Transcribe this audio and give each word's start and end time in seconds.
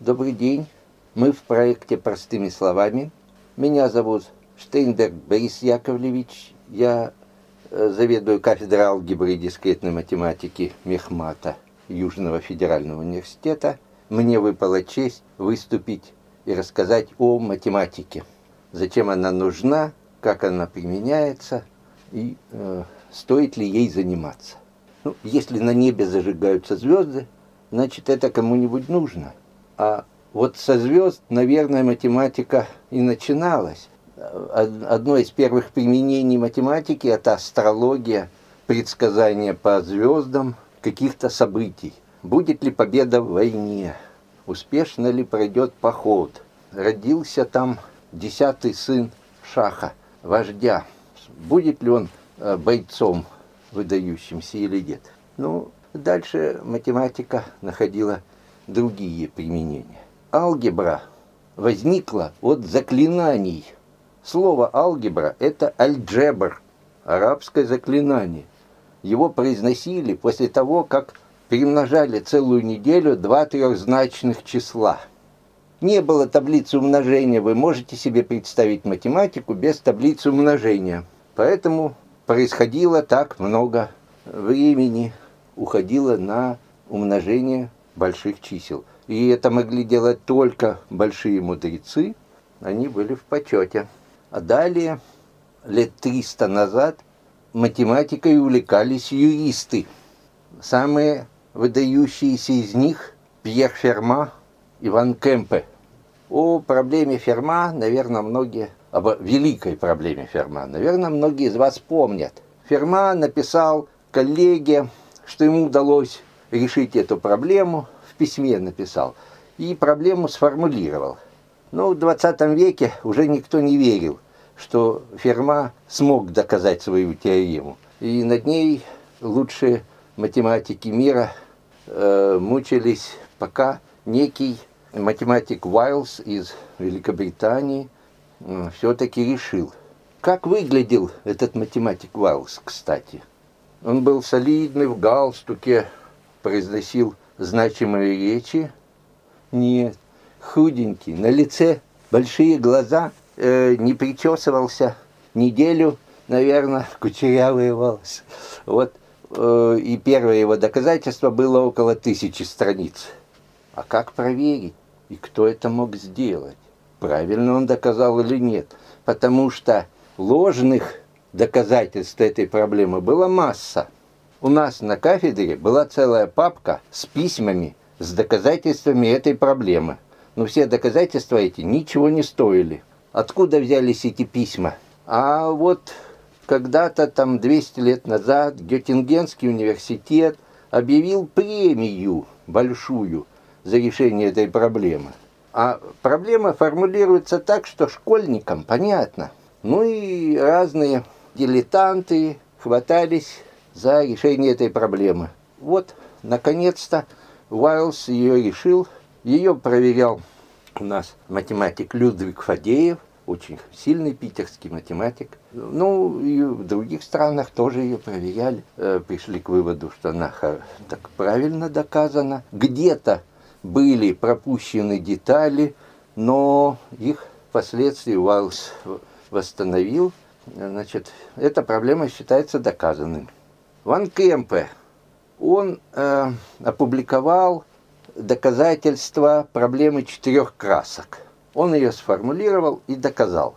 Добрый 0.00 0.32
день. 0.32 0.66
Мы 1.14 1.30
в 1.30 1.42
проекте 1.42 1.98
«Простыми 1.98 2.48
словами». 2.48 3.10
Меня 3.58 3.90
зовут 3.90 4.24
Штейнберг 4.56 5.12
Борис 5.12 5.60
Яковлевич. 5.60 6.54
Я 6.70 7.12
э, 7.70 7.90
заведую 7.90 8.40
кафедрой 8.40 8.84
алгебры 8.84 9.34
и 9.34 9.36
дискретной 9.36 9.90
математики 9.90 10.72
Мехмата 10.86 11.56
Южного 11.88 12.40
федерального 12.40 13.02
университета. 13.02 13.78
Мне 14.08 14.40
выпала 14.40 14.82
честь 14.82 15.22
выступить 15.36 16.14
и 16.46 16.54
рассказать 16.54 17.08
о 17.18 17.38
математике. 17.38 18.24
Зачем 18.72 19.10
она 19.10 19.32
нужна, 19.32 19.92
как 20.22 20.44
она 20.44 20.66
применяется 20.66 21.62
и 22.10 22.38
э, 22.52 22.84
стоит 23.10 23.58
ли 23.58 23.68
ей 23.68 23.90
заниматься. 23.90 24.56
Ну, 25.04 25.14
если 25.24 25.58
на 25.58 25.74
небе 25.74 26.06
зажигаются 26.06 26.74
звезды, 26.78 27.26
значит 27.70 28.08
это 28.08 28.30
кому-нибудь 28.30 28.88
нужно. 28.88 29.34
А 29.82 30.04
вот 30.34 30.58
со 30.58 30.78
звезд, 30.78 31.22
наверное, 31.30 31.82
математика 31.82 32.68
и 32.90 33.00
начиналась. 33.00 33.88
Одно 34.52 35.16
из 35.16 35.30
первых 35.30 35.70
применений 35.70 36.36
математики– 36.36 37.06
это 37.08 37.32
астрология, 37.32 38.28
предсказания 38.66 39.54
по 39.54 39.80
звездам 39.80 40.54
каких-то 40.82 41.30
событий. 41.30 41.94
Будет 42.22 42.62
ли 42.62 42.70
победа 42.70 43.22
в 43.22 43.30
войне? 43.30 43.96
Успешно 44.46 45.06
ли 45.06 45.24
пройдет 45.24 45.72
поход? 45.72 46.42
Родился 46.72 47.46
там 47.46 47.78
десятый 48.12 48.74
сын 48.74 49.10
Шаха, 49.42 49.94
вождя. 50.22 50.84
Будет 51.38 51.82
ли 51.82 51.88
он 51.88 52.10
э, 52.36 52.58
бойцом 52.58 53.24
выдающимся 53.72 54.58
или 54.58 54.80
нет? 54.80 55.00
Ну, 55.38 55.70
дальше 55.94 56.60
математика 56.64 57.44
находила 57.62 58.20
другие 58.66 59.28
применения. 59.28 60.00
Алгебра 60.32 61.02
возникла 61.56 62.32
от 62.40 62.64
заклинаний. 62.64 63.64
Слово 64.22 64.70
алгебра– 64.72 65.36
это 65.38 65.74
альджебр, 65.76 66.60
арабское 67.04 67.64
заклинание. 67.64 68.44
Его 69.02 69.28
произносили 69.28 70.14
после 70.14 70.48
того, 70.48 70.84
как 70.84 71.14
перемножали 71.48 72.20
целую 72.20 72.64
неделю 72.64 73.16
два 73.16 73.44
трехзначных 73.46 74.44
числа. 74.44 75.00
Не 75.80 76.02
было 76.02 76.26
таблицы 76.26 76.78
умножения, 76.78 77.40
вы 77.40 77.54
можете 77.54 77.96
себе 77.96 78.22
представить 78.22 78.84
математику 78.84 79.54
без 79.54 79.80
таблицы 79.80 80.30
умножения. 80.30 81.04
Поэтому 81.34 81.94
происходило 82.26 83.02
так 83.02 83.38
много 83.38 83.90
времени, 84.26 85.12
уходило 85.56 86.16
на 86.16 86.58
умножение 86.88 87.70
больших 88.00 88.40
чисел. 88.40 88.84
И 89.06 89.28
это 89.28 89.50
могли 89.50 89.84
делать 89.84 90.24
только 90.24 90.80
большие 90.88 91.40
мудрецы, 91.40 92.16
они 92.60 92.88
были 92.88 93.14
в 93.14 93.22
почете. 93.22 93.86
А 94.30 94.40
далее, 94.40 95.00
лет 95.64 95.92
300 96.00 96.48
назад, 96.48 96.98
математикой 97.52 98.38
увлекались 98.38 99.12
юристы. 99.12 99.86
Самые 100.60 101.28
выдающиеся 101.52 102.52
из 102.52 102.74
них 102.74 103.12
Пьер 103.42 103.70
Ферма, 103.70 104.32
Иван 104.80 105.14
Кемпе. 105.14 105.64
О 106.30 106.60
проблеме 106.60 107.18
Ферма, 107.18 107.72
наверное, 107.72 108.22
многие, 108.22 108.70
об 108.92 109.08
великой 109.20 109.76
проблеме 109.76 110.28
Ферма, 110.32 110.66
наверное, 110.66 111.10
многие 111.10 111.48
из 111.48 111.56
вас 111.56 111.78
помнят. 111.78 112.32
Ферма 112.68 113.14
написал 113.14 113.88
коллеге, 114.12 114.88
что 115.26 115.44
ему 115.44 115.66
удалось 115.66 116.22
решить 116.50 116.96
эту 116.96 117.16
проблему, 117.16 117.86
в 118.08 118.14
письме 118.14 118.58
написал, 118.58 119.14
и 119.58 119.74
проблему 119.74 120.28
сформулировал. 120.28 121.18
Но 121.72 121.90
в 121.90 121.98
20 121.98 122.40
веке 122.56 122.92
уже 123.04 123.28
никто 123.28 123.60
не 123.60 123.76
верил, 123.76 124.18
что 124.56 125.02
Ферма 125.16 125.72
смог 125.88 126.32
доказать 126.32 126.82
свою 126.82 127.14
теорему. 127.14 127.76
И 128.00 128.24
над 128.24 128.46
ней 128.46 128.84
лучшие 129.20 129.84
математики 130.16 130.88
мира 130.88 131.32
э, 131.86 132.38
мучились, 132.40 133.12
пока 133.38 133.80
некий 134.04 134.58
математик 134.92 135.66
Уайлс 135.66 136.20
из 136.20 136.54
Великобритании 136.78 137.88
э, 138.40 138.70
все-таки 138.76 139.24
решил. 139.24 139.72
Как 140.20 140.46
выглядел 140.46 141.10
этот 141.24 141.54
математик 141.54 142.16
Уайлс, 142.16 142.60
кстати? 142.62 143.22
Он 143.82 144.02
был 144.02 144.22
солидный, 144.22 144.86
в 144.86 144.98
галстуке, 144.98 145.86
произносил 146.42 147.14
значимые 147.38 148.16
речи. 148.16 148.70
Нет, 149.52 149.96
худенький, 150.40 151.14
на 151.14 151.30
лице 151.30 151.80
большие 152.10 152.58
глаза, 152.58 153.12
э, 153.36 153.76
не 153.76 153.94
причесывался 153.94 154.96
неделю, 155.34 155.98
наверное, 156.28 156.88
кучерявые 156.98 157.74
волосы. 157.74 158.22
Вот 158.66 158.94
э, 159.30 159.78
и 159.82 159.96
первое 159.96 160.36
его 160.36 160.56
доказательство 160.56 161.30
было 161.30 161.60
около 161.60 161.94
тысячи 161.94 162.42
страниц. 162.42 163.08
А 163.74 163.82
как 163.82 164.12
проверить? 164.12 164.74
И 165.08 165.16
кто 165.16 165.46
это 165.46 165.68
мог 165.68 165.96
сделать? 165.96 166.56
Правильно 167.00 167.54
он 167.54 167.66
доказал 167.66 168.20
или 168.20 168.38
нет? 168.38 168.76
Потому 169.04 169.50
что 169.50 169.86
ложных 170.18 170.94
доказательств 171.32 172.20
этой 172.20 172.46
проблемы 172.46 173.00
была 173.00 173.28
масса. 173.28 173.88
У 174.42 174.48
нас 174.48 174.80
на 174.80 174.96
кафедре 174.96 175.54
была 175.54 175.84
целая 175.84 176.26
папка 176.26 176.80
с 176.90 177.04
письмами, 177.04 177.76
с 177.98 178.14
доказательствами 178.14 179.08
этой 179.08 179.34
проблемы. 179.34 179.98
Но 180.34 180.46
все 180.46 180.64
доказательства 180.64 181.36
эти 181.36 181.60
ничего 181.60 182.08
не 182.08 182.22
стоили. 182.22 182.82
Откуда 183.12 183.60
взялись 183.60 184.06
эти 184.06 184.24
письма? 184.24 184.76
А 185.06 185.50
вот 185.50 185.92
когда-то 186.46 187.06
там 187.06 187.38
200 187.38 187.80
лет 187.80 188.06
назад 188.06 188.54
Геттингенский 188.54 189.46
университет 189.46 190.38
объявил 190.70 191.26
премию 191.26 192.24
большую 192.46 193.26
за 193.64 193.76
решение 193.76 194.28
этой 194.28 194.48
проблемы. 194.48 195.10
А 195.52 195.80
проблема 196.00 196.54
формулируется 196.54 197.40
так, 197.40 197.66
что 197.66 197.88
школьникам 197.88 198.64
понятно. 198.64 199.32
Ну 199.62 199.82
и 199.82 200.34
разные 200.38 201.04
дилетанты 201.34 202.38
хватались 202.58 203.42
за 203.74 204.04
решение 204.04 204.52
этой 204.52 204.70
проблемы. 204.70 205.30
Вот, 205.58 205.94
наконец-то, 206.22 207.06
Уайлс 207.50 208.08
ее 208.08 208.42
решил. 208.42 208.86
Ее 209.24 209.54
проверял 209.54 210.20
у 210.78 210.84
нас 210.84 211.14
математик 211.28 211.94
Людвиг 211.94 212.42
Фадеев, 212.42 212.98
очень 213.26 213.58
сильный 213.72 214.14
питерский 214.14 214.70
математик. 214.70 215.38
Ну, 215.52 216.20
и 216.20 216.42
в 216.42 216.66
других 216.66 217.02
странах 217.02 217.50
тоже 217.50 217.80
ее 217.80 217.98
проверяли. 217.98 218.64
Э, 218.76 219.00
пришли 219.06 219.40
к 219.40 219.48
выводу, 219.48 219.90
что 219.90 220.10
она 220.10 220.32
так 220.88 221.10
правильно 221.10 221.68
доказана. 221.68 222.42
Где-то 222.50 223.22
были 223.62 224.12
пропущены 224.12 224.98
детали, 224.98 225.74
но 226.16 226.78
их 226.98 227.26
впоследствии 227.50 228.16
Уайлс 228.16 228.72
восстановил. 229.30 230.12
Значит, 230.46 231.12
эта 231.36 231.62
проблема 231.62 232.08
считается 232.08 232.58
доказанным. 232.58 233.28
Ван 233.82 234.10
Кемпе, 234.10 234.68
он 235.40 235.80
э, 235.94 236.32
опубликовал 236.62 237.64
доказательства 238.14 239.48
проблемы 239.54 240.02
четырех 240.02 240.54
красок. 240.54 241.20
Он 241.54 241.74
ее 241.74 241.90
сформулировал 241.90 242.82
и 242.88 242.94
доказал. 242.94 243.54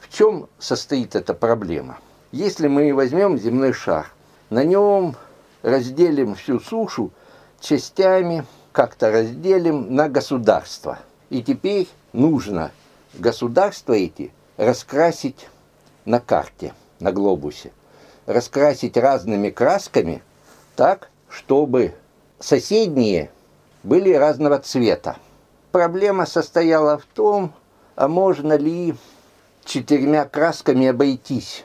В 0.00 0.14
чем 0.14 0.50
состоит 0.58 1.16
эта 1.16 1.32
проблема? 1.32 1.98
Если 2.30 2.68
мы 2.68 2.92
возьмем 2.92 3.38
земной 3.38 3.72
шар, 3.72 4.12
на 4.50 4.64
нем 4.64 5.16
разделим 5.62 6.34
всю 6.34 6.60
сушу 6.60 7.10
частями, 7.58 8.44
как-то 8.70 9.10
разделим 9.10 9.94
на 9.94 10.10
государства. 10.10 10.98
И 11.30 11.42
теперь 11.42 11.88
нужно 12.12 12.70
государства 13.14 13.94
эти 13.94 14.30
раскрасить 14.58 15.48
на 16.04 16.20
карте, 16.20 16.74
на 17.00 17.12
глобусе 17.12 17.72
раскрасить 18.26 18.96
разными 18.96 19.50
красками 19.50 20.22
так, 20.76 21.10
чтобы 21.28 21.94
соседние 22.38 23.30
были 23.82 24.12
разного 24.12 24.58
цвета. 24.58 25.16
Проблема 25.72 26.26
состояла 26.26 26.98
в 26.98 27.04
том, 27.04 27.52
а 27.96 28.08
можно 28.08 28.56
ли 28.56 28.94
четырьмя 29.64 30.24
красками 30.24 30.88
обойтись, 30.88 31.64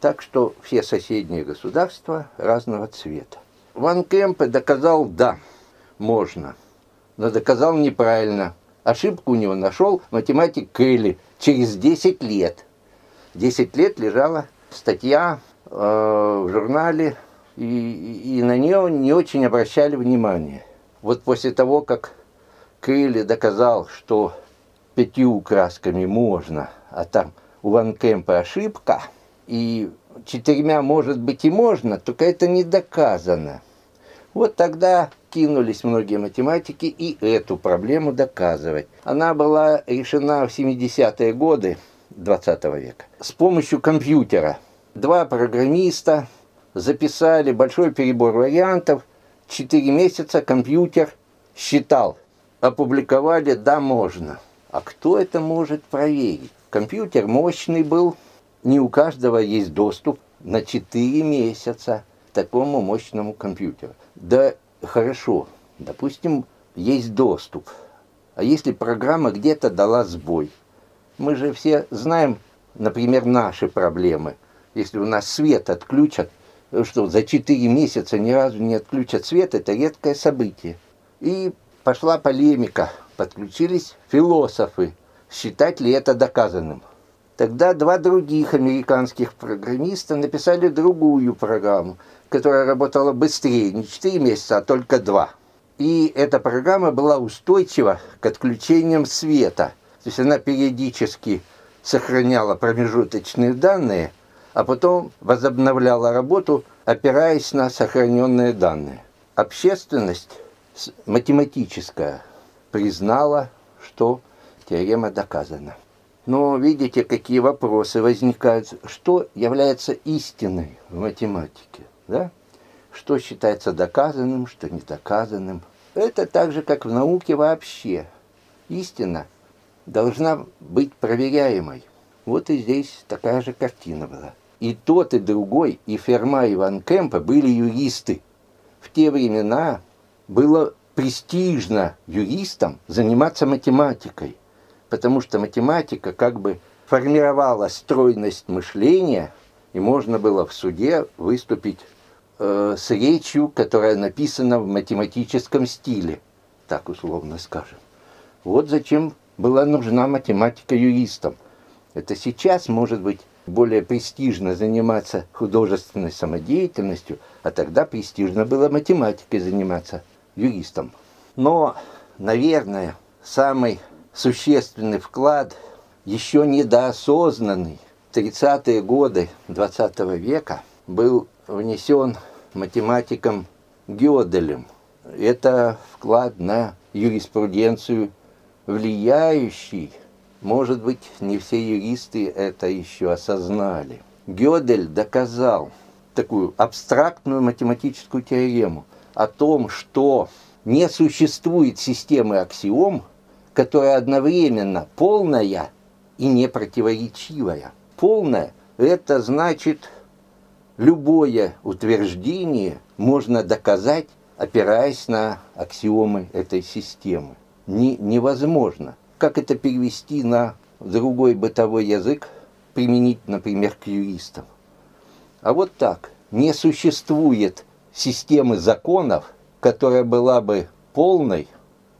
так 0.00 0.22
что 0.22 0.54
все 0.62 0.82
соседние 0.82 1.44
государства 1.44 2.28
разного 2.36 2.86
цвета. 2.86 3.38
Ван 3.74 4.04
Кемпе 4.04 4.46
доказал 4.46 5.04
«да, 5.04 5.38
можно», 5.98 6.54
но 7.16 7.30
доказал 7.30 7.74
неправильно. 7.74 8.54
Ошибку 8.84 9.32
у 9.32 9.34
него 9.34 9.54
нашел 9.54 10.02
математик 10.10 10.70
Келли 10.72 11.18
через 11.38 11.76
10 11.76 12.22
лет. 12.22 12.64
10 13.34 13.76
лет 13.76 13.98
лежала 13.98 14.46
статья 14.70 15.40
в 15.70 16.48
журнале, 16.48 17.16
и, 17.56 18.38
и 18.38 18.42
на 18.42 18.56
нее 18.56 18.90
не 18.90 19.12
очень 19.12 19.44
обращали 19.44 19.96
внимание. 19.96 20.64
Вот 21.02 21.22
после 21.22 21.50
того, 21.50 21.82
как 21.82 22.12
Крылья 22.80 23.24
доказал, 23.24 23.86
что 23.88 24.32
пятью 24.94 25.40
красками 25.40 26.06
можно, 26.06 26.70
а 26.90 27.04
там 27.04 27.32
у 27.62 27.70
Ван 27.70 27.94
Кемпа 27.94 28.38
ошибка, 28.38 29.02
и 29.46 29.90
четырьмя, 30.24 30.82
может 30.82 31.18
быть, 31.18 31.44
и 31.44 31.50
можно, 31.50 31.98
только 31.98 32.24
это 32.24 32.46
не 32.46 32.64
доказано. 32.64 33.62
Вот 34.34 34.56
тогда 34.56 35.10
кинулись 35.30 35.84
многие 35.84 36.18
математики 36.18 36.86
и 36.86 37.18
эту 37.24 37.56
проблему 37.56 38.12
доказывать. 38.12 38.86
Она 39.04 39.34
была 39.34 39.82
решена 39.86 40.46
в 40.46 40.56
70-е 40.56 41.32
годы 41.32 41.78
20 42.10 42.64
века 42.64 43.04
с 43.20 43.32
помощью 43.32 43.80
компьютера. 43.80 44.58
Два 44.98 45.26
программиста 45.26 46.26
записали 46.74 47.52
большой 47.52 47.92
перебор 47.92 48.32
вариантов. 48.32 49.04
Четыре 49.46 49.92
месяца 49.92 50.42
компьютер 50.42 51.14
считал. 51.54 52.18
Опубликовали, 52.58 53.54
да, 53.54 53.78
можно. 53.78 54.40
А 54.72 54.80
кто 54.80 55.16
это 55.16 55.38
может 55.38 55.84
проверить? 55.84 56.50
Компьютер 56.68 57.28
мощный 57.28 57.84
был, 57.84 58.16
не 58.64 58.80
у 58.80 58.88
каждого 58.88 59.36
есть 59.36 59.72
доступ 59.72 60.18
на 60.40 60.62
4 60.62 61.22
месяца 61.22 62.02
к 62.32 62.34
такому 62.34 62.80
мощному 62.80 63.34
компьютеру. 63.34 63.94
Да 64.16 64.54
хорошо, 64.82 65.46
допустим, 65.78 66.44
есть 66.74 67.14
доступ. 67.14 67.70
А 68.34 68.42
если 68.42 68.72
программа 68.72 69.30
где-то 69.30 69.70
дала 69.70 70.02
сбой? 70.02 70.50
Мы 71.18 71.36
же 71.36 71.52
все 71.52 71.86
знаем, 71.90 72.38
например, 72.74 73.26
наши 73.26 73.68
проблемы. 73.68 74.34
Если 74.78 74.98
у 74.98 75.04
нас 75.04 75.28
свет 75.28 75.70
отключат, 75.70 76.30
что 76.84 77.08
за 77.08 77.24
4 77.24 77.66
месяца 77.66 78.16
ни 78.16 78.30
разу 78.30 78.58
не 78.62 78.76
отключат 78.76 79.26
свет, 79.26 79.56
это 79.56 79.72
редкое 79.72 80.14
событие. 80.14 80.78
И 81.18 81.52
пошла 81.82 82.16
полемика, 82.16 82.92
подключились 83.16 83.96
философы, 84.08 84.94
считать 85.32 85.80
ли 85.80 85.90
это 85.90 86.14
доказанным. 86.14 86.84
Тогда 87.36 87.74
два 87.74 87.98
других 87.98 88.54
американских 88.54 89.34
программиста 89.34 90.14
написали 90.14 90.68
другую 90.68 91.34
программу, 91.34 91.98
которая 92.28 92.64
работала 92.64 93.12
быстрее, 93.12 93.72
не 93.72 93.84
4 93.84 94.20
месяца, 94.20 94.58
а 94.58 94.62
только 94.62 95.00
2. 95.00 95.28
И 95.78 96.12
эта 96.14 96.38
программа 96.38 96.92
была 96.92 97.18
устойчива 97.18 98.00
к 98.20 98.26
отключениям 98.26 99.06
света. 99.06 99.72
То 100.04 100.10
есть 100.10 100.20
она 100.20 100.38
периодически 100.38 101.42
сохраняла 101.82 102.54
промежуточные 102.54 103.54
данные, 103.54 104.12
а 104.58 104.64
потом 104.64 105.12
возобновляла 105.20 106.12
работу, 106.12 106.64
опираясь 106.84 107.52
на 107.52 107.70
сохраненные 107.70 108.52
данные. 108.52 109.04
Общественность 109.36 110.40
математическая 111.06 112.24
признала, 112.72 113.50
что 113.80 114.20
теорема 114.68 115.12
доказана. 115.12 115.76
Но 116.26 116.56
видите, 116.56 117.04
какие 117.04 117.38
вопросы 117.38 118.02
возникают. 118.02 118.74
Что 118.84 119.28
является 119.36 119.92
истиной 119.92 120.76
в 120.90 120.96
математике? 120.96 121.84
Да? 122.08 122.32
Что 122.90 123.20
считается 123.20 123.72
доказанным, 123.72 124.48
что 124.48 124.68
не 124.68 124.80
доказанным? 124.80 125.62
Это 125.94 126.26
так 126.26 126.50
же, 126.50 126.62
как 126.62 126.84
в 126.84 126.90
науке 126.90 127.36
вообще. 127.36 128.08
Истина 128.68 129.28
должна 129.86 130.46
быть 130.58 130.92
проверяемой. 130.94 131.84
Вот 132.26 132.50
и 132.50 132.58
здесь 132.58 133.04
такая 133.06 133.40
же 133.40 133.52
картина 133.52 134.08
была. 134.08 134.34
И 134.60 134.74
тот, 134.74 135.14
и 135.14 135.18
другой, 135.18 135.80
и 135.86 135.96
Ферма, 135.96 136.46
и 136.46 136.56
Ван 136.56 136.82
Кемпа 136.82 137.20
были 137.20 137.48
юристы. 137.48 138.22
В 138.80 138.90
те 138.90 139.10
времена 139.10 139.80
было 140.26 140.74
престижно 140.94 141.96
юристам 142.06 142.78
заниматься 142.88 143.46
математикой– 143.46 144.36
потому 144.88 145.20
что 145.20 145.38
математика 145.38 146.12
как 146.12 146.40
бы 146.40 146.58
формировала 146.86 147.68
стройность 147.68 148.48
мышления, 148.48 149.32
и 149.72 149.80
можно 149.80 150.18
было 150.18 150.46
в 150.46 150.52
суде 150.52 151.06
выступить 151.16 151.78
э, 152.38 152.76
с 152.78 152.90
речью, 152.90 153.48
которая 153.48 153.96
написана 153.96 154.58
в 154.58 154.66
математическом 154.66 155.66
стиле, 155.66 156.20
так 156.66 156.88
условно 156.88 157.38
скажем. 157.38 157.78
Вот 158.44 158.68
зачем 158.68 159.14
была 159.36 159.66
нужна 159.66 160.06
математика 160.06 160.74
юристам. 160.74 161.36
Это 161.94 162.16
сейчас, 162.16 162.68
может 162.68 163.00
быть, 163.00 163.20
более 163.48 163.82
престижно 163.82 164.54
заниматься 164.54 165.26
художественной 165.32 166.12
самодеятельностью, 166.12 167.18
а 167.42 167.50
тогда 167.50 167.84
престижно 167.84 168.44
было 168.44 168.68
математикой 168.68 169.40
заниматься 169.40 170.02
юристом. 170.36 170.92
Но, 171.36 171.76
наверное, 172.18 172.96
самый 173.22 173.80
существенный 174.12 174.98
вклад, 174.98 175.56
еще 176.04 176.46
недоосознанный, 176.46 177.78
в 178.10 178.16
30-е 178.16 178.82
годы 178.82 179.28
20 179.48 179.98
века 180.18 180.62
был 180.86 181.28
внесен 181.46 182.16
математиком 182.54 183.46
Гёделем. 183.86 184.66
Это 185.04 185.78
вклад 185.92 186.38
на 186.38 186.74
юриспруденцию 186.92 188.10
влияющий. 188.66 189.92
Может 190.40 190.82
быть, 190.82 191.02
не 191.20 191.38
все 191.38 191.60
юристы 191.60 192.28
это 192.28 192.68
еще 192.68 193.12
осознали. 193.12 194.02
Гёдель 194.26 194.86
доказал 194.86 195.70
такую 196.14 196.54
абстрактную 196.56 197.42
математическую 197.42 198.22
теорему 198.22 198.84
о 199.14 199.26
том, 199.26 199.68
что 199.68 200.28
не 200.64 200.88
существует 200.88 201.78
системы 201.78 202.38
аксиом, 202.38 203.02
которая 203.52 203.96
одновременно 203.96 204.86
полная 204.94 205.70
и 206.18 206.26
непротиворечивая. 206.26 207.72
Полная– 207.96 208.52
это 208.76 209.20
значит, 209.20 209.90
любое 210.76 211.56
утверждение 211.64 212.78
можно 212.96 213.42
доказать, 213.42 214.06
опираясь 214.36 215.08
на 215.08 215.40
аксиомы 215.56 216.28
этой 216.32 216.62
системы. 216.62 217.34
Не, 217.66 217.96
невозможно. 217.96 218.96
Как 219.18 219.36
это 219.36 219.56
перевести 219.56 220.22
на 220.22 220.54
другой 220.78 221.34
бытовой 221.34 221.84
язык, 221.84 222.28
применить, 222.72 223.18
например, 223.26 223.74
к 223.74 223.88
юристам? 223.88 224.44
А 225.42 225.52
вот 225.52 225.72
так. 225.76 226.12
Не 226.30 226.52
существует 226.52 227.64
системы 227.92 228.58
законов, 228.58 229.32
которая 229.60 230.04
была 230.04 230.40
бы 230.40 230.68
полной, 230.92 231.48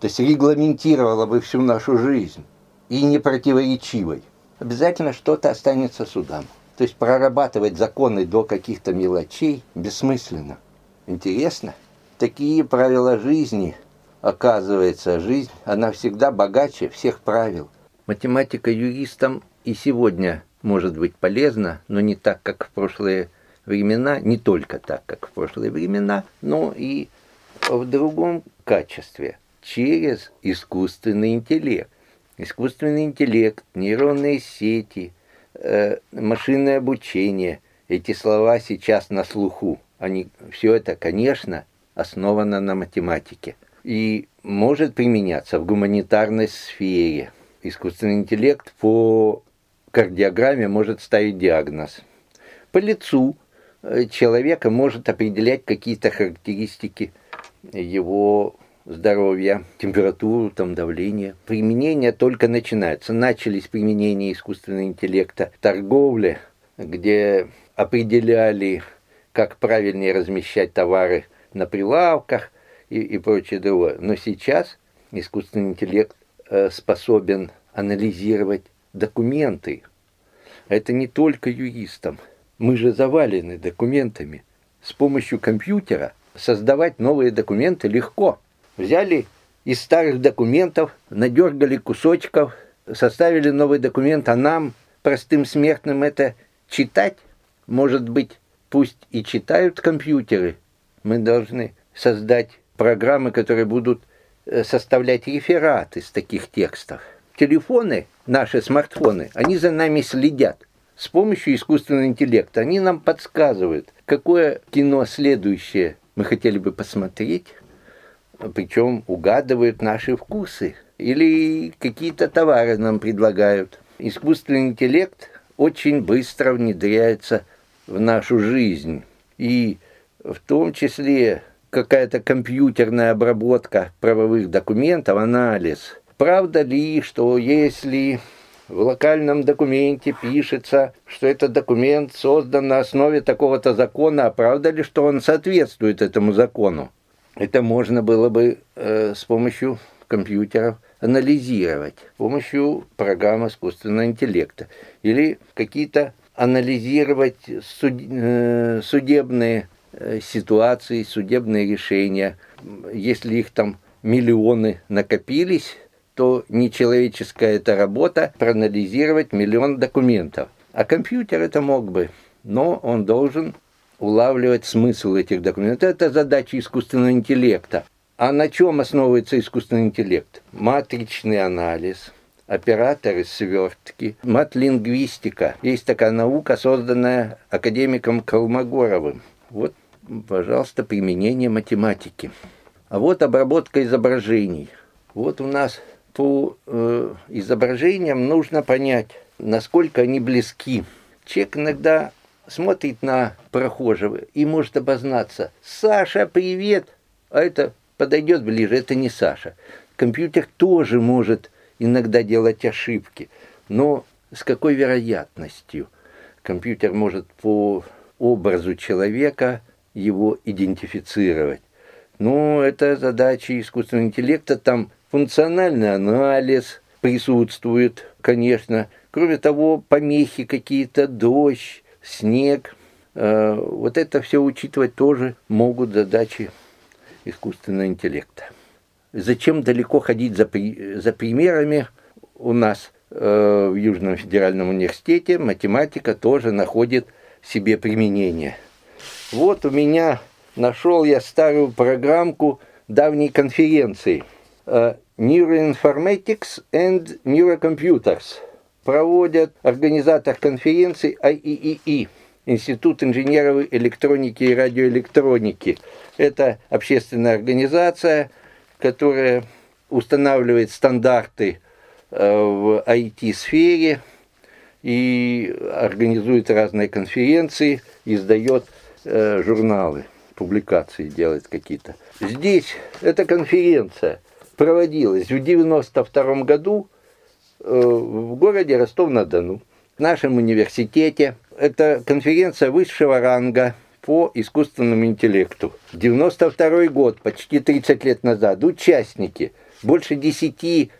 то 0.00 0.06
есть 0.06 0.20
регламентировала 0.20 1.26
бы 1.26 1.40
всю 1.40 1.62
нашу 1.62 1.96
жизнь 1.96 2.44
и 2.88 3.02
не 3.02 3.18
противоречивой, 3.18 4.22
обязательно 4.58 5.12
что-то 5.12 5.50
останется 5.50 6.04
судам. 6.04 6.44
То 6.76 6.84
есть 6.84 6.94
прорабатывать 6.94 7.78
законы 7.78 8.26
до 8.26 8.44
каких-то 8.44 8.92
мелочей 8.92 9.64
бессмысленно. 9.74 10.58
Интересно? 11.06 11.74
Такие 12.18 12.64
правила 12.64 13.18
жизни, 13.18 13.76
оказывается, 14.28 15.20
жизнь, 15.20 15.50
она 15.64 15.92
всегда 15.92 16.30
богаче 16.30 16.88
всех 16.88 17.20
правил. 17.20 17.68
Математика 18.06 18.70
юристам 18.70 19.42
и 19.64 19.74
сегодня 19.74 20.42
может 20.62 20.98
быть 20.98 21.14
полезна, 21.14 21.80
но 21.88 22.00
не 22.00 22.14
так, 22.14 22.40
как 22.42 22.66
в 22.66 22.70
прошлые 22.70 23.28
времена, 23.66 24.20
не 24.20 24.38
только 24.38 24.78
так, 24.78 25.02
как 25.06 25.28
в 25.28 25.32
прошлые 25.32 25.70
времена, 25.70 26.24
но 26.40 26.72
и 26.76 27.08
в 27.68 27.84
другом 27.84 28.42
качестве– 28.64 29.38
через 29.68 30.32
искусственный 30.42 31.34
интеллект. 31.34 31.90
Искусственный 32.38 33.04
интеллект, 33.04 33.64
нейронные 33.74 34.40
сети, 34.40 35.12
э, 35.54 35.98
машинное 36.12 36.78
обучение. 36.78 37.60
Эти 37.88 38.12
слова 38.12 38.60
сейчас 38.60 39.10
на 39.10 39.24
слуху. 39.24 39.78
Они, 39.98 40.28
все 40.50 40.74
это, 40.74 40.96
конечно, 40.96 41.64
основано 41.94 42.60
на 42.60 42.74
математике. 42.74 43.56
И 43.88 44.28
может 44.42 44.94
применяться 44.94 45.58
в 45.58 45.64
гуманитарной 45.64 46.46
сфере. 46.46 47.32
Искусственный 47.62 48.16
интеллект 48.16 48.74
по 48.80 49.42
кардиограмме 49.92 50.68
может 50.68 51.00
ставить 51.00 51.38
диагноз. 51.38 52.02
По 52.70 52.76
лицу 52.76 53.34
э, 53.80 54.04
человека 54.10 54.68
может 54.68 55.08
определять 55.08 55.64
какие-то 55.64 56.10
характеристики 56.10 57.14
его 57.72 58.56
здоровья, 58.84 59.64
температуру, 59.78 60.50
там, 60.50 60.74
давление. 60.74 61.34
Применение 61.46 62.12
только 62.12 62.46
начинается. 62.46 63.14
Начались 63.14 63.68
применения 63.68 64.32
искусственного 64.32 64.84
интеллекта 64.84 65.50
в 65.54 65.62
торговле, 65.62 66.40
где 66.76 67.48
определяли, 67.74 68.82
как 69.32 69.56
правильнее 69.56 70.12
размещать 70.12 70.74
товары 70.74 71.24
на 71.54 71.64
прилавках 71.64 72.50
и, 72.90 73.00
и 73.00 73.18
прочее 73.18 73.60
другое. 73.60 73.96
Но 73.98 74.16
сейчас 74.16 74.78
искусственный 75.12 75.70
интеллект 75.70 76.16
э, 76.48 76.70
способен 76.70 77.50
анализировать 77.72 78.64
документы. 78.92 79.82
Это 80.68 80.92
не 80.92 81.06
только 81.06 81.50
юристам. 81.50 82.18
Мы 82.58 82.76
же 82.76 82.92
завалены 82.92 83.58
документами. 83.58 84.42
С 84.82 84.92
помощью 84.92 85.38
компьютера 85.38 86.12
создавать 86.34 86.98
новые 86.98 87.30
документы 87.30 87.88
легко– 87.88 88.38
взяли 88.78 89.26
из 89.64 89.80
старых 89.82 90.22
документов 90.22 90.96
надергали 91.10 91.76
кусочков, 91.76 92.56
составили 92.90 93.50
новый 93.50 93.78
документ, 93.78 94.28
а 94.30 94.36
нам, 94.36 94.72
простым 95.02 95.44
смертным, 95.44 96.02
это 96.02 96.34
читать, 96.68 97.16
может 97.66 98.08
быть, 98.08 98.38
пусть 98.70 98.96
и 99.10 99.22
читают 99.22 99.80
компьютеры, 99.80 100.56
мы 101.02 101.18
должны 101.18 101.74
создать 101.92 102.48
программы, 102.78 103.30
которые 103.30 103.66
будут 103.66 104.02
э, 104.46 104.64
составлять 104.64 105.26
реферат 105.26 105.98
из 105.98 106.10
таких 106.10 106.50
текстов. 106.50 107.02
Телефоны, 107.36 108.06
наши 108.26 108.62
смартфоны, 108.62 109.30
они 109.34 109.58
за 109.58 109.70
нами 109.70 110.00
следят. 110.00 110.66
С 110.96 111.08
помощью 111.08 111.54
искусственного 111.54 112.06
интеллекта 112.06 112.62
они 112.62 112.80
нам 112.80 112.98
подсказывают, 113.00 113.92
какое 114.06 114.62
кино 114.70 115.04
следующее 115.04 115.96
мы 116.16 116.24
хотели 116.24 116.58
бы 116.58 116.72
посмотреть, 116.72 117.54
причем 118.54 119.04
угадывают 119.06 119.82
наши 119.82 120.16
вкусы 120.16 120.74
или 120.96 121.72
какие-то 121.78 122.28
товары 122.28 122.78
нам 122.78 122.98
предлагают. 122.98 123.78
Искусственный 123.98 124.68
интеллект 124.68 125.30
очень 125.56 126.00
быстро 126.00 126.52
внедряется 126.52 127.44
в 127.86 128.00
нашу 128.00 128.38
жизнь. 128.38 129.04
И 129.38 129.78
в 130.22 130.38
том 130.40 130.72
числе 130.72 131.42
какая-то 131.70 132.20
компьютерная 132.20 133.12
обработка 133.12 133.92
правовых 134.00 134.50
документов, 134.50 135.18
анализ. 135.18 135.96
Правда 136.16 136.62
ли, 136.62 137.00
что 137.02 137.38
если 137.38 138.20
в 138.68 138.80
локальном 138.80 139.44
документе 139.44 140.14
пишется, 140.20 140.92
что 141.06 141.26
этот 141.26 141.52
документ 141.52 142.12
создан 142.14 142.68
на 142.68 142.80
основе 142.80 143.20
такого-то 143.20 143.74
закона, 143.74 144.26
а 144.26 144.30
правда 144.30 144.70
ли, 144.70 144.82
что 144.82 145.04
он 145.04 145.20
соответствует 145.20 146.02
этому 146.02 146.32
закону? 146.32 146.90
Это 147.34 147.62
можно 147.62 148.02
было 148.02 148.28
бы 148.28 148.58
э, 148.74 149.14
с 149.14 149.24
помощью 149.24 149.78
компьютеров 150.08 150.76
анализировать, 151.00 151.94
с 152.14 152.16
помощью 152.16 152.86
программ 152.96 153.46
искусственного 153.46 154.06
интеллекта. 154.06 154.66
Или 155.02 155.38
какие-то 155.54 156.14
анализировать 156.34 157.36
суд, 157.62 157.92
э, 158.10 158.80
судебные 158.82 159.68
ситуации, 160.20 161.02
судебные 161.02 161.66
решения. 161.66 162.36
Если 162.92 163.36
их 163.36 163.50
там 163.50 163.78
миллионы 164.02 164.80
накопились, 164.88 165.76
то 166.14 166.44
нечеловеческая 166.48 167.56
эта 167.56 167.76
работа 167.76 168.32
проанализировать 168.38 169.32
миллион 169.32 169.78
документов. 169.78 170.48
А 170.72 170.84
компьютер 170.84 171.40
это 171.40 171.60
мог 171.60 171.90
бы, 171.90 172.10
но 172.44 172.74
он 172.74 173.04
должен 173.04 173.54
улавливать 173.98 174.64
смысл 174.64 175.14
этих 175.14 175.42
документов. 175.42 175.90
Это 175.90 176.10
задача 176.10 176.58
искусственного 176.58 177.12
интеллекта. 177.12 177.84
А 178.16 178.32
на 178.32 178.48
чем 178.48 178.80
основывается 178.80 179.38
искусственный 179.38 179.82
интеллект? 179.82 180.42
Матричный 180.52 181.44
анализ, 181.44 182.12
операторы 182.48 183.24
свертки, 183.24 184.16
матлингвистика. 184.24 185.54
Есть 185.62 185.84
такая 185.84 186.10
наука, 186.10 186.56
созданная 186.56 187.38
академиком 187.48 188.20
Колмогоровым. 188.20 189.22
Вот, 189.50 189.74
пожалуйста, 190.26 190.84
применение 190.84 191.48
математики. 191.48 192.30
А 192.88 192.98
вот 192.98 193.22
обработка 193.22 193.82
изображений. 193.82 194.68
Вот 195.14 195.40
у 195.40 195.46
нас 195.46 195.80
по 196.12 196.56
э, 196.66 197.14
изображениям 197.28 198.26
нужно 198.26 198.62
понять, 198.62 199.08
насколько 199.38 200.02
они 200.02 200.20
близки. 200.20 200.84
Человек 201.24 201.56
иногда 201.56 202.12
смотрит 202.46 203.02
на 203.02 203.36
прохожего 203.50 204.20
и 204.34 204.44
может 204.44 204.76
обознаться. 204.76 205.52
Саша, 205.62 206.26
привет! 206.26 206.88
А 207.30 207.40
это 207.40 207.72
подойдет 207.96 208.42
ближе, 208.42 208.76
это 208.76 208.94
не 208.94 209.10
Саша. 209.10 209.54
Компьютер 209.96 210.48
тоже 210.56 211.00
может 211.00 211.50
иногда 211.78 212.22
делать 212.22 212.64
ошибки, 212.64 213.28
но 213.68 214.04
с 214.32 214.44
какой 214.44 214.74
вероятностью? 214.74 215.88
Компьютер 216.42 216.92
может 216.92 217.26
по 217.26 217.84
образу 218.18 218.74
человека 218.74 219.62
его 219.94 220.38
идентифицировать. 220.44 221.60
Ну, 222.18 222.60
это 222.60 222.96
задача 222.96 223.58
искусственного 223.60 224.06
интеллекта, 224.06 224.56
там 224.56 224.90
функциональный 225.10 225.94
анализ 225.94 226.80
присутствует, 227.00 228.06
конечно. 228.20 228.88
Кроме 229.10 229.38
того, 229.38 229.82
помехи 229.88 230.44
какие-то, 230.44 231.06
дождь, 231.06 231.82
снег. 232.02 232.74
Э, 233.14 233.54
вот 233.54 233.96
это 233.98 234.20
все 234.20 234.42
учитывать 234.42 234.94
тоже 234.94 235.36
могут 235.48 235.92
задачи 235.92 236.50
искусственного 237.24 237.86
интеллекта. 237.86 238.44
Зачем 239.12 239.62
далеко 239.62 240.00
ходить 240.00 240.36
за, 240.36 240.48
за 241.00 241.12
примерами? 241.12 241.86
У 242.34 242.52
нас 242.52 242.92
э, 243.10 243.68
в 243.70 243.74
Южном 243.74 244.16
федеральном 244.16 244.68
университете 244.68 245.38
математика 245.38 246.14
тоже 246.14 246.52
находит 246.52 247.06
себе 247.42 247.76
применение. 247.76 248.56
Вот 249.32 249.64
у 249.64 249.70
меня 249.70 250.20
нашел 250.56 251.04
я 251.04 251.20
старую 251.20 251.72
программку 251.72 252.60
давней 252.88 253.28
конференции– 253.28 254.24
Э, 254.70 254.96
Neuroinformatics 255.16 256.62
and 256.72 257.18
Neurocomputers 257.24 258.36
проводят 258.84 259.54
организатор 259.62 260.36
конференции 260.36 261.16
IEEE, 261.22 262.08
Институт 262.44 263.02
инженеров 263.02 263.66
электроники 263.70 264.44
и 264.44 264.54
радиоэлектроники. 264.54 265.78
Это 266.18 266.58
общественная 266.68 267.34
организация, 267.34 268.30
которая 268.78 269.44
устанавливает 269.88 270.70
стандарты 270.70 271.60
э, 272.10 272.30
в 272.30 272.84
IT-сфере 272.86 274.02
и 274.82 275.54
организует 275.72 276.50
разные 276.50 276.88
конференции, 276.88 277.82
издает 278.04 278.64
э, 279.04 279.42
журналы, 279.44 280.04
публикации 280.34 281.08
делает 281.08 281.48
какие-то. 281.48 281.96
Здесь 282.20 282.76
эта 283.02 283.24
конференция– 283.24 284.20
проводилась 284.58 285.28
в 285.28 285.30
1992 285.30 286.42
году 286.42 286.88
э, 287.60 287.64
в 287.64 288.34
городе 288.34 288.76
Ростов-на-Дону, 288.76 289.62
в 289.96 290.00
нашем 290.00 290.36
университете. 290.36 291.36
Это 291.56 292.02
конференция 292.04 292.70
высшего 292.70 293.20
ранга 293.20 293.74
по 294.02 294.30
искусственному 294.34 295.06
интеллекту. 295.06 295.72
92 295.92 296.86
год, 296.88 297.20
почти 297.20 297.60
30 297.60 298.04
лет 298.04 298.22
назад, 298.24 298.62
участники, 298.64 299.52
больше 299.82 300.16
10 300.16 300.90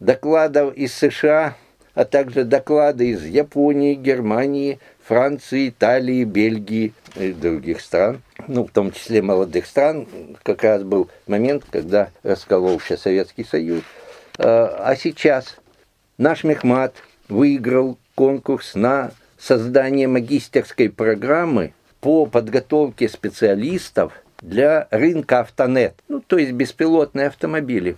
докладов 0.00 0.74
из 0.74 0.94
США, 0.94 1.56
а 1.98 2.04
также 2.04 2.44
доклады 2.44 3.08
из 3.08 3.24
Японии, 3.24 3.94
Германии, 3.94 4.78
Франции, 5.02 5.70
Италии, 5.70 6.22
Бельгии 6.22 6.94
и 7.16 7.32
других 7.32 7.80
стран, 7.80 8.22
ну, 8.46 8.64
в 8.64 8.70
том 8.70 8.92
числе 8.92 9.20
молодых 9.20 9.66
стран, 9.66 10.06
как 10.44 10.62
раз 10.62 10.84
был 10.84 11.08
момент, 11.26 11.64
когда 11.68 12.10
раскололся 12.22 12.96
Советский 12.96 13.42
Союз. 13.42 13.82
А, 14.38 14.80
а 14.84 14.94
сейчас 14.94 15.56
наш 16.18 16.44
Мехмат 16.44 16.94
выиграл 17.28 17.98
конкурс 18.14 18.76
на 18.76 19.10
создание 19.36 20.06
магистерской 20.06 20.90
программы 20.90 21.72
по 22.00 22.26
подготовке 22.26 23.08
специалистов 23.08 24.12
для 24.40 24.86
рынка 24.92 25.40
автонет, 25.40 25.96
ну, 26.06 26.20
то 26.24 26.38
есть 26.38 26.52
беспилотные 26.52 27.26
автомобили. 27.26 27.96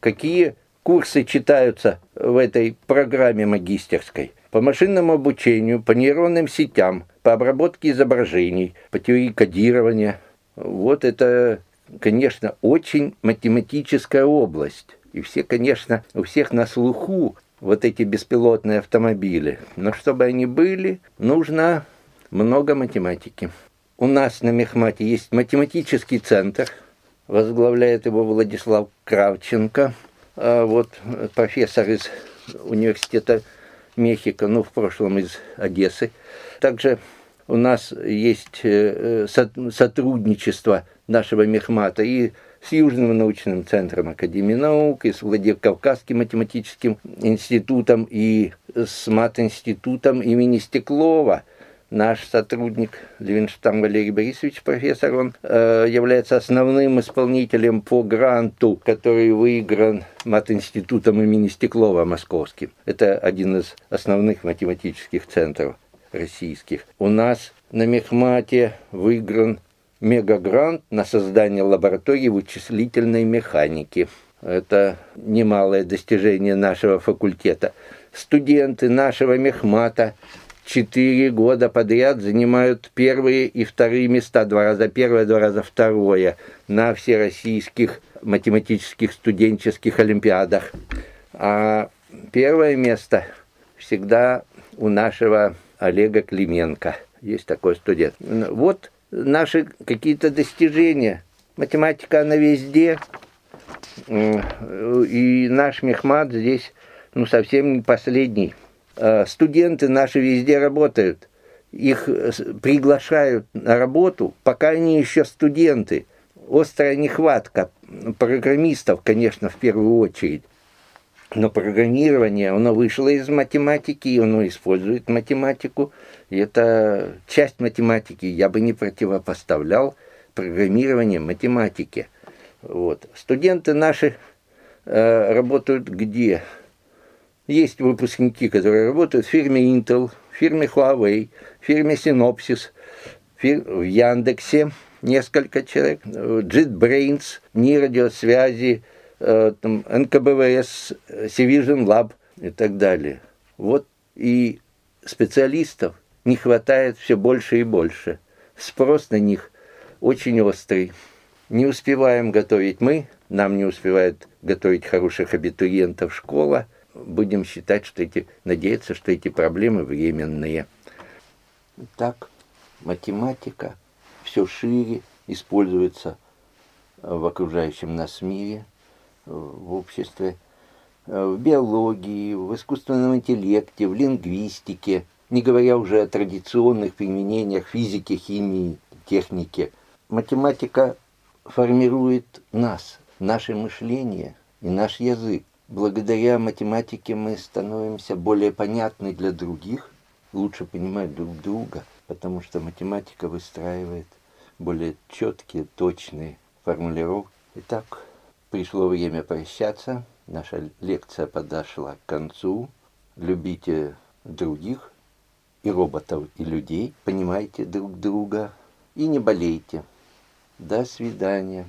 Какие 0.00 0.56
курсы 0.86 1.24
читаются 1.24 1.98
в 2.14 2.36
этой 2.36 2.76
программе 2.86 3.44
магистерской? 3.44 4.30
по 4.52 4.60
машинному 4.60 5.14
обучению, 5.14 5.82
по 5.82 5.92
нейронным 5.92 6.46
сетям, 6.46 7.04
по 7.22 7.32
обработке 7.32 7.90
изображений, 7.90 8.74
по 8.90 9.00
теории 9.00 9.30
кодирования. 9.30 10.20
Вот 10.54 11.04
это, 11.04 11.60
конечно, 11.98 12.54
очень 12.62 13.16
математическая 13.22 14.24
область. 14.24 14.96
И 15.12 15.20
все, 15.22 15.42
конечно, 15.42 16.04
у 16.14 16.22
всех 16.22 16.52
на 16.52 16.66
слуху 16.66 17.36
вот 17.60 17.84
эти 17.84 18.04
беспилотные 18.04 18.78
автомобили. 18.78 19.58
Но 19.74 19.92
чтобы 19.92 20.24
они 20.24 20.46
были, 20.46 21.00
нужно 21.18 21.84
много 22.30 22.76
математики. 22.76 23.50
У 23.98 24.06
нас 24.06 24.40
на 24.40 24.50
Мехмате 24.50 25.04
есть 25.04 25.32
математический 25.32 26.18
центр, 26.18 26.70
возглавляет 27.26 28.06
его 28.06 28.24
Владислав 28.24 28.88
Кравченко, 29.04 29.92
вот 30.36 30.90
профессор 31.34 31.88
из 31.88 32.10
университета 32.64 33.42
Мехико, 33.96 34.46
ну, 34.46 34.62
в 34.62 34.68
прошлом 34.68 35.18
из 35.18 35.38
Одессы. 35.56 36.10
Также 36.60 36.98
у 37.48 37.56
нас 37.56 37.92
есть 37.92 38.60
э, 38.62 39.26
сотрудничество 39.28 40.86
нашего 41.06 41.46
Мехмата 41.46 42.02
и 42.02 42.32
с 42.60 42.72
Южным 42.72 43.16
научным 43.16 43.64
центром 43.64 44.08
Академии 44.08 44.54
наук, 44.54 45.04
и 45.04 45.12
с 45.12 45.22
Владикавказским 45.22 46.18
математическим 46.18 46.98
институтом, 47.22 48.06
и 48.10 48.52
с 48.74 49.06
мат-институтом 49.06 50.20
имени 50.20 50.58
Стеклова. 50.58 51.44
Наш 51.90 52.26
сотрудник 52.26 52.98
Левинштам 53.18 53.80
Валерий 53.80 54.10
Борисович, 54.10 54.62
профессор, 54.62 55.14
он 55.14 55.34
э, 55.42 55.86
является 55.88 56.36
основным 56.36 57.00
исполнителем 57.00 57.80
по 57.80 58.02
гранту, 58.02 58.80
который 58.84 59.32
выигран 59.32 60.04
Мат-институтом 60.24 61.22
имени 61.22 61.48
Стеклова 61.48 62.04
московским. 62.04 62.70
Это 62.84 63.16
один 63.18 63.56
из 63.58 63.76
основных 63.90 64.44
математических 64.44 65.26
центров 65.26 65.76
российских. 66.12 66.84
У 66.98 67.08
нас 67.08 67.52
на 67.70 67.86
Мехмате 67.86 68.74
выигран 68.92 69.60
мегагрант 70.00 70.82
на 70.90 71.04
создание 71.04 71.62
лаборатории 71.62 72.28
вычислительной 72.28 73.24
механики. 73.24 74.08
Это 74.42 74.96
немалое 75.16 75.84
достижение 75.84 76.54
нашего 76.54 76.98
факультета. 77.00 77.72
Студенты 78.12 78.88
нашего 78.88 79.36
мехмата 79.36 80.14
четыре 80.66 81.30
года 81.30 81.68
подряд 81.68 82.20
занимают 82.20 82.90
первые 82.94 83.46
и 83.46 83.64
вторые 83.64 84.08
места, 84.08 84.44
два 84.44 84.64
раза 84.64 84.88
первое, 84.88 85.24
два 85.24 85.38
раза 85.38 85.62
второе, 85.62 86.36
на 86.68 86.92
всероссийских 86.92 88.00
математических 88.20 89.12
студенческих 89.12 89.98
олимпиадах. 90.00 90.72
А 91.32 91.88
первое 92.32 92.76
место 92.76 93.24
всегда 93.76 94.42
у 94.76 94.88
нашего 94.88 95.54
Олега 95.78 96.22
Клименко. 96.22 96.96
Есть 97.22 97.46
такой 97.46 97.76
студент. 97.76 98.14
Вот 98.18 98.90
наши 99.10 99.68
какие-то 99.86 100.30
достижения. 100.30 101.22
Математика, 101.56 102.22
она 102.22 102.36
везде. 102.36 102.98
И 104.08 105.48
наш 105.48 105.82
мехмат 105.82 106.32
здесь 106.32 106.72
ну, 107.14 107.24
совсем 107.24 107.72
не 107.72 107.80
последний. 107.80 108.54
Э, 108.96 109.26
студенты 109.26 109.88
наши 109.88 110.20
везде 110.20 110.58
работают. 110.58 111.28
Их 111.72 112.08
э, 112.08 112.32
приглашают 112.62 113.46
на 113.52 113.76
работу, 113.78 114.34
пока 114.42 114.70
они 114.70 114.98
еще 114.98 115.24
студенты. 115.24 116.06
Острая 116.48 116.96
нехватка 116.96 117.70
программистов, 118.18 119.00
конечно, 119.02 119.48
в 119.48 119.56
первую 119.56 119.98
очередь. 119.98 120.42
Но 121.34 121.50
программирование, 121.50 122.52
оно 122.52 122.72
вышло 122.72 123.08
из 123.08 123.28
математики, 123.28 124.08
и 124.08 124.18
оно 124.20 124.46
использует 124.46 125.08
математику. 125.08 125.92
И 126.30 126.38
это 126.38 127.16
часть 127.26 127.60
математики. 127.60 128.26
Я 128.26 128.48
бы 128.48 128.60
не 128.60 128.72
противопоставлял 128.72 129.96
программирование 130.34 131.20
математике. 131.20 132.08
Вот. 132.62 133.08
Студенты 133.14 133.74
наши 133.74 134.16
э, 134.84 135.32
работают 135.32 135.88
где? 135.88 136.42
Есть 137.46 137.80
выпускники, 137.80 138.48
которые 138.48 138.88
работают 138.88 139.26
в 139.26 139.28
фирме 139.28 139.62
Intel, 139.62 140.10
в 140.30 140.36
фирме 140.36 140.66
Huawei, 140.66 141.28
в 141.60 141.64
фирме 141.64 141.94
Synopsys, 141.94 142.70
в 143.40 143.82
Яндексе 143.82 144.72
несколько 145.02 145.62
человек, 145.62 146.00
JetBrains, 146.04 147.40
НИ 147.54 147.78
радиосвязи, 147.78 148.82
э, 149.20 149.52
там, 149.60 149.84
НКБВС, 149.88 150.94
Civision 151.08 151.84
Lab 151.84 152.12
и 152.40 152.50
так 152.50 152.78
далее. 152.78 153.20
Вот 153.58 153.86
и 154.16 154.58
специалистов 155.04 155.94
не 156.24 156.34
хватает 156.34 156.98
все 156.98 157.16
больше 157.16 157.60
и 157.60 157.62
больше. 157.62 158.18
Спрос 158.56 159.10
на 159.10 159.20
них 159.20 159.52
очень 160.00 160.40
острый. 160.40 160.92
Не 161.48 161.66
успеваем 161.66 162.32
готовить 162.32 162.80
мы, 162.80 163.06
нам 163.28 163.56
не 163.56 163.64
успевает 163.64 164.26
готовить 164.42 164.84
хороших 164.84 165.32
абитуриентов 165.32 166.12
школа– 166.12 166.66
будем 167.04 167.44
считать, 167.44 167.84
что 167.84 168.02
эти, 168.02 168.26
надеяться, 168.44 168.94
что 168.94 169.12
эти 169.12 169.28
проблемы 169.28 169.84
временные. 169.84 170.66
Так, 171.96 172.30
математика 172.80 173.76
все 174.24 174.46
шире 174.46 175.02
используется 175.26 176.16
в 177.02 177.26
окружающем 177.26 177.94
нас 177.94 178.22
мире, 178.22 178.64
в 179.26 179.74
обществе, 179.74 180.36
в 181.06 181.36
биологии, 181.36 182.34
в 182.34 182.54
искусственном 182.54 183.16
интеллекте, 183.16 183.86
в 183.86 183.94
лингвистике, 183.94 185.04
не 185.30 185.42
говоря 185.42 185.76
уже 185.76 186.02
о 186.02 186.06
традиционных 186.06 186.94
применениях 186.94 187.66
физики, 187.66 188.16
химии, 188.16 188.78
техники. 189.04 189.72
Математика 190.08 190.96
формирует 191.44 192.42
нас, 192.52 192.98
наше 193.18 193.54
мышление 193.54 194.34
и 194.60 194.68
наш 194.68 195.00
язык. 195.00 195.44
Благодаря 195.68 196.38
математике 196.38 197.14
мы 197.16 197.36
становимся 197.36 198.14
более 198.14 198.52
понятны 198.52 199.12
для 199.12 199.32
других, 199.32 199.90
лучше 200.32 200.64
понимать 200.64 201.14
друг 201.14 201.40
друга, 201.40 201.84
потому 202.06 202.40
что 202.40 202.60
математика 202.60 203.28
выстраивает 203.28 204.06
более 204.60 204.94
четкие, 205.08 205.66
точные 205.74 206.38
формулировки. 206.64 207.32
Итак, 207.56 208.00
пришло 208.50 208.86
время 208.86 209.24
прощаться. 209.24 210.04
Наша 210.28 210.70
лекция 210.80 211.26
подошла 211.26 211.94
к 211.94 212.06
концу. 212.06 212.68
Любите 213.16 213.96
других, 214.24 214.92
и 215.66 215.70
роботов, 215.70 216.28
и 216.36 216.44
людей. 216.44 216.94
Понимайте 217.02 217.64
друг 217.64 217.98
друга 217.98 218.52
и 218.94 219.08
не 219.08 219.18
болейте. 219.18 219.82
До 220.58 220.84
свидания. 220.84 221.66